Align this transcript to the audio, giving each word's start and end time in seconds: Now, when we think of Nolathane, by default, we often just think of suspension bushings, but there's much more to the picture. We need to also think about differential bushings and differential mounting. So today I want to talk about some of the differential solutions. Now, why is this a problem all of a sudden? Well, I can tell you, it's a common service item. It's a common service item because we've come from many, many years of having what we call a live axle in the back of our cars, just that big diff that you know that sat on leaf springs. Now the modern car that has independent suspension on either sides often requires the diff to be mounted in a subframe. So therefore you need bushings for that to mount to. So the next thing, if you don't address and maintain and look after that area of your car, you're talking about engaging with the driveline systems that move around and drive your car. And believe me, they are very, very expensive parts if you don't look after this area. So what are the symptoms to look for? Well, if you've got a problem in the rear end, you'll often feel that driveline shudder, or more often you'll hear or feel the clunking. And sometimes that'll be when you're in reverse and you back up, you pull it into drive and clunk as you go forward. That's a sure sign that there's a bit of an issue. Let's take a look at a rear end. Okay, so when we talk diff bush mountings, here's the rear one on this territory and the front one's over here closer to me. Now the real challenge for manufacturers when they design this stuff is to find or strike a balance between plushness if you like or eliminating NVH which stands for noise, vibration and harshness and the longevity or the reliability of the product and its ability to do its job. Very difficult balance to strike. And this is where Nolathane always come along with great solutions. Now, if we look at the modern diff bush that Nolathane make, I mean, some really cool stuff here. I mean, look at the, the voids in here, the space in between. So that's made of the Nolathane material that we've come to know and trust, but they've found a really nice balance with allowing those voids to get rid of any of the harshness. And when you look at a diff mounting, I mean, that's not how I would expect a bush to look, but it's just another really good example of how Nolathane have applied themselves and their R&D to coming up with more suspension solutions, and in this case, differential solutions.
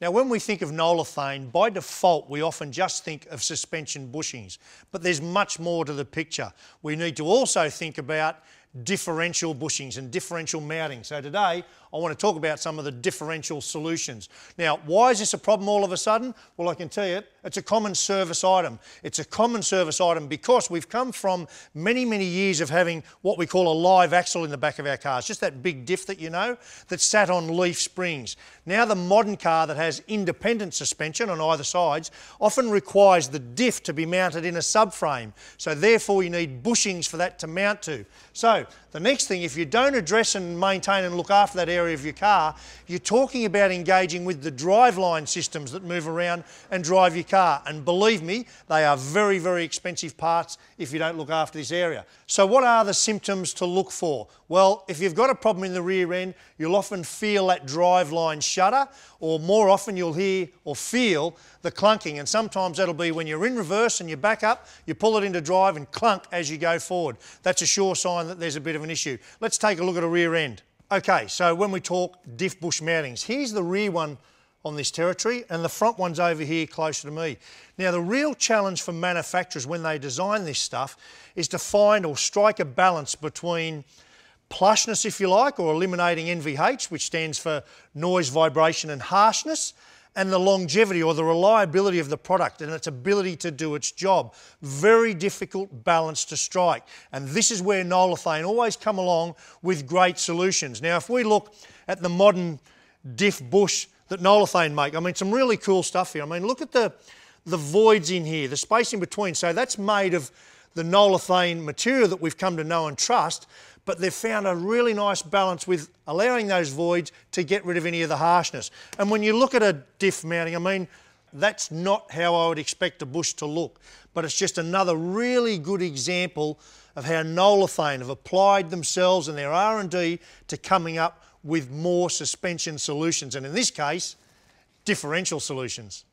Now, 0.00 0.10
when 0.10 0.28
we 0.28 0.38
think 0.38 0.60
of 0.60 0.70
Nolathane, 0.70 1.52
by 1.52 1.70
default, 1.70 2.28
we 2.28 2.42
often 2.42 2.72
just 2.72 3.04
think 3.04 3.26
of 3.26 3.42
suspension 3.42 4.10
bushings, 4.10 4.58
but 4.90 5.02
there's 5.02 5.22
much 5.22 5.60
more 5.60 5.84
to 5.84 5.92
the 5.92 6.04
picture. 6.04 6.52
We 6.82 6.96
need 6.96 7.16
to 7.16 7.26
also 7.26 7.70
think 7.70 7.98
about 7.98 8.38
differential 8.82 9.54
bushings 9.54 9.98
and 9.98 10.10
differential 10.10 10.60
mounting. 10.60 11.04
So 11.04 11.20
today 11.20 11.64
I 11.94 11.96
want 11.96 12.10
to 12.12 12.20
talk 12.20 12.36
about 12.36 12.58
some 12.58 12.80
of 12.80 12.84
the 12.84 12.90
differential 12.90 13.60
solutions. 13.60 14.28
Now, 14.58 14.78
why 14.84 15.10
is 15.10 15.20
this 15.20 15.32
a 15.32 15.38
problem 15.38 15.68
all 15.68 15.84
of 15.84 15.92
a 15.92 15.96
sudden? 15.96 16.34
Well, 16.56 16.68
I 16.68 16.74
can 16.74 16.88
tell 16.88 17.06
you, 17.06 17.22
it's 17.44 17.56
a 17.56 17.62
common 17.62 17.94
service 17.94 18.42
item. 18.42 18.80
It's 19.04 19.20
a 19.20 19.24
common 19.24 19.62
service 19.62 20.00
item 20.00 20.26
because 20.26 20.68
we've 20.68 20.88
come 20.88 21.12
from 21.12 21.46
many, 21.72 22.04
many 22.04 22.24
years 22.24 22.60
of 22.60 22.68
having 22.68 23.04
what 23.22 23.38
we 23.38 23.46
call 23.46 23.72
a 23.72 23.76
live 23.78 24.12
axle 24.12 24.44
in 24.44 24.50
the 24.50 24.58
back 24.58 24.80
of 24.80 24.86
our 24.86 24.96
cars, 24.96 25.24
just 25.24 25.40
that 25.40 25.62
big 25.62 25.86
diff 25.86 26.04
that 26.06 26.18
you 26.18 26.30
know 26.30 26.56
that 26.88 27.00
sat 27.00 27.30
on 27.30 27.56
leaf 27.56 27.80
springs. 27.80 28.36
Now 28.66 28.84
the 28.84 28.96
modern 28.96 29.36
car 29.36 29.68
that 29.68 29.76
has 29.76 30.02
independent 30.08 30.74
suspension 30.74 31.30
on 31.30 31.40
either 31.40 31.64
sides 31.64 32.10
often 32.40 32.70
requires 32.70 33.28
the 33.28 33.38
diff 33.38 33.84
to 33.84 33.92
be 33.92 34.04
mounted 34.04 34.44
in 34.44 34.56
a 34.56 34.60
subframe. 34.60 35.32
So 35.58 35.76
therefore 35.76 36.24
you 36.24 36.30
need 36.30 36.64
bushings 36.64 37.06
for 37.06 37.18
that 37.18 37.38
to 37.40 37.46
mount 37.46 37.82
to. 37.82 38.04
So 38.32 38.63
the 38.92 39.00
next 39.00 39.26
thing, 39.26 39.42
if 39.42 39.56
you 39.56 39.64
don't 39.64 39.94
address 39.94 40.34
and 40.34 40.58
maintain 40.58 41.04
and 41.04 41.16
look 41.16 41.30
after 41.30 41.56
that 41.58 41.68
area 41.68 41.94
of 41.94 42.04
your 42.04 42.14
car, 42.14 42.54
you're 42.86 42.98
talking 42.98 43.44
about 43.44 43.72
engaging 43.72 44.24
with 44.24 44.42
the 44.42 44.52
driveline 44.52 45.26
systems 45.26 45.72
that 45.72 45.82
move 45.82 46.06
around 46.06 46.44
and 46.70 46.84
drive 46.84 47.16
your 47.16 47.24
car. 47.24 47.62
And 47.66 47.84
believe 47.84 48.22
me, 48.22 48.46
they 48.68 48.84
are 48.84 48.96
very, 48.96 49.38
very 49.38 49.64
expensive 49.64 50.16
parts 50.16 50.58
if 50.78 50.92
you 50.92 50.98
don't 50.98 51.18
look 51.18 51.30
after 51.30 51.58
this 51.58 51.72
area. 51.72 52.06
So 52.26 52.46
what 52.46 52.64
are 52.64 52.84
the 52.84 52.94
symptoms 52.94 53.52
to 53.54 53.66
look 53.66 53.90
for? 53.90 54.28
Well, 54.48 54.84
if 54.88 55.00
you've 55.00 55.14
got 55.14 55.30
a 55.30 55.34
problem 55.34 55.64
in 55.64 55.72
the 55.72 55.82
rear 55.82 56.12
end, 56.12 56.34
you'll 56.58 56.76
often 56.76 57.02
feel 57.02 57.48
that 57.48 57.66
driveline 57.66 58.42
shudder, 58.42 58.86
or 59.18 59.40
more 59.40 59.70
often 59.70 59.96
you'll 59.96 60.12
hear 60.12 60.48
or 60.64 60.76
feel 60.76 61.36
the 61.62 61.72
clunking. 61.72 62.18
And 62.18 62.28
sometimes 62.28 62.76
that'll 62.76 62.94
be 62.94 63.10
when 63.10 63.26
you're 63.26 63.46
in 63.46 63.56
reverse 63.56 64.00
and 64.00 64.08
you 64.08 64.16
back 64.16 64.42
up, 64.42 64.68
you 64.86 64.94
pull 64.94 65.16
it 65.16 65.24
into 65.24 65.40
drive 65.40 65.76
and 65.76 65.90
clunk 65.90 66.24
as 66.30 66.50
you 66.50 66.58
go 66.58 66.78
forward. 66.78 67.16
That's 67.42 67.62
a 67.62 67.66
sure 67.66 67.96
sign 67.96 68.28
that 68.28 68.38
there's 68.54 68.62
a 68.62 68.64
bit 68.64 68.76
of 68.76 68.84
an 68.84 68.90
issue. 68.90 69.18
Let's 69.40 69.58
take 69.58 69.80
a 69.80 69.84
look 69.84 69.96
at 69.96 70.04
a 70.04 70.08
rear 70.08 70.36
end. 70.36 70.62
Okay, 70.92 71.26
so 71.26 71.56
when 71.56 71.72
we 71.72 71.80
talk 71.80 72.18
diff 72.36 72.60
bush 72.60 72.80
mountings, 72.80 73.24
here's 73.24 73.50
the 73.50 73.64
rear 73.64 73.90
one 73.90 74.16
on 74.64 74.76
this 74.76 74.92
territory 74.92 75.44
and 75.50 75.64
the 75.64 75.68
front 75.68 75.98
one's 75.98 76.20
over 76.20 76.44
here 76.44 76.64
closer 76.64 77.08
to 77.08 77.12
me. 77.12 77.36
Now 77.78 77.90
the 77.90 78.00
real 78.00 78.32
challenge 78.32 78.82
for 78.82 78.92
manufacturers 78.92 79.66
when 79.66 79.82
they 79.82 79.98
design 79.98 80.44
this 80.44 80.60
stuff 80.60 80.96
is 81.34 81.48
to 81.48 81.58
find 81.58 82.06
or 82.06 82.16
strike 82.16 82.60
a 82.60 82.64
balance 82.64 83.16
between 83.16 83.84
plushness 84.50 85.04
if 85.04 85.20
you 85.20 85.28
like 85.28 85.58
or 85.58 85.74
eliminating 85.74 86.26
NVH 86.40 86.92
which 86.92 87.06
stands 87.06 87.40
for 87.40 87.64
noise, 87.92 88.28
vibration 88.28 88.90
and 88.90 89.02
harshness 89.02 89.74
and 90.16 90.32
the 90.32 90.38
longevity 90.38 91.02
or 91.02 91.14
the 91.14 91.24
reliability 91.24 91.98
of 91.98 92.08
the 92.08 92.16
product 92.16 92.62
and 92.62 92.72
its 92.72 92.86
ability 92.86 93.36
to 93.36 93.50
do 93.50 93.74
its 93.74 93.90
job. 93.90 94.34
Very 94.62 95.12
difficult 95.14 95.84
balance 95.84 96.24
to 96.26 96.36
strike. 96.36 96.84
And 97.12 97.28
this 97.28 97.50
is 97.50 97.60
where 97.60 97.84
Nolathane 97.84 98.46
always 98.46 98.76
come 98.76 98.98
along 98.98 99.34
with 99.62 99.86
great 99.86 100.18
solutions. 100.18 100.80
Now, 100.80 100.96
if 100.96 101.08
we 101.10 101.24
look 101.24 101.54
at 101.88 102.02
the 102.02 102.08
modern 102.08 102.60
diff 103.16 103.42
bush 103.50 103.86
that 104.08 104.20
Nolathane 104.20 104.74
make, 104.74 104.94
I 104.94 105.00
mean, 105.00 105.14
some 105.14 105.32
really 105.32 105.56
cool 105.56 105.82
stuff 105.82 106.12
here. 106.12 106.22
I 106.22 106.26
mean, 106.26 106.46
look 106.46 106.62
at 106.62 106.70
the, 106.70 106.92
the 107.44 107.56
voids 107.56 108.10
in 108.10 108.24
here, 108.24 108.46
the 108.46 108.56
space 108.56 108.92
in 108.92 109.00
between. 109.00 109.34
So 109.34 109.52
that's 109.52 109.78
made 109.78 110.14
of 110.14 110.30
the 110.74 110.82
Nolathane 110.82 111.62
material 111.62 112.08
that 112.08 112.20
we've 112.20 112.36
come 112.36 112.56
to 112.56 112.64
know 112.64 112.88
and 112.88 112.98
trust, 112.98 113.46
but 113.84 113.98
they've 113.98 114.12
found 114.12 114.46
a 114.46 114.54
really 114.54 114.94
nice 114.94 115.22
balance 115.22 115.66
with 115.66 115.90
allowing 116.06 116.46
those 116.46 116.70
voids 116.70 117.12
to 117.32 117.42
get 117.42 117.64
rid 117.64 117.76
of 117.76 117.86
any 117.86 118.02
of 118.02 118.08
the 118.08 118.16
harshness. 118.16 118.70
And 118.98 119.10
when 119.10 119.22
you 119.22 119.36
look 119.36 119.54
at 119.54 119.62
a 119.62 119.82
diff 119.98 120.24
mounting, 120.24 120.56
I 120.56 120.58
mean, 120.58 120.88
that's 121.32 121.70
not 121.70 122.10
how 122.10 122.34
I 122.34 122.48
would 122.48 122.58
expect 122.58 123.02
a 123.02 123.06
bush 123.06 123.34
to 123.34 123.46
look, 123.46 123.80
but 124.14 124.24
it's 124.24 124.36
just 124.36 124.58
another 124.58 124.96
really 124.96 125.58
good 125.58 125.82
example 125.82 126.58
of 126.96 127.04
how 127.04 127.22
Nolathane 127.22 127.98
have 127.98 128.08
applied 128.08 128.70
themselves 128.70 129.28
and 129.28 129.36
their 129.36 129.52
R&D 129.52 130.20
to 130.48 130.56
coming 130.56 130.98
up 130.98 131.22
with 131.44 131.70
more 131.70 132.10
suspension 132.10 132.78
solutions, 132.78 133.36
and 133.36 133.44
in 133.44 133.54
this 133.54 133.70
case, 133.70 134.16
differential 134.84 135.38
solutions. 135.38 136.02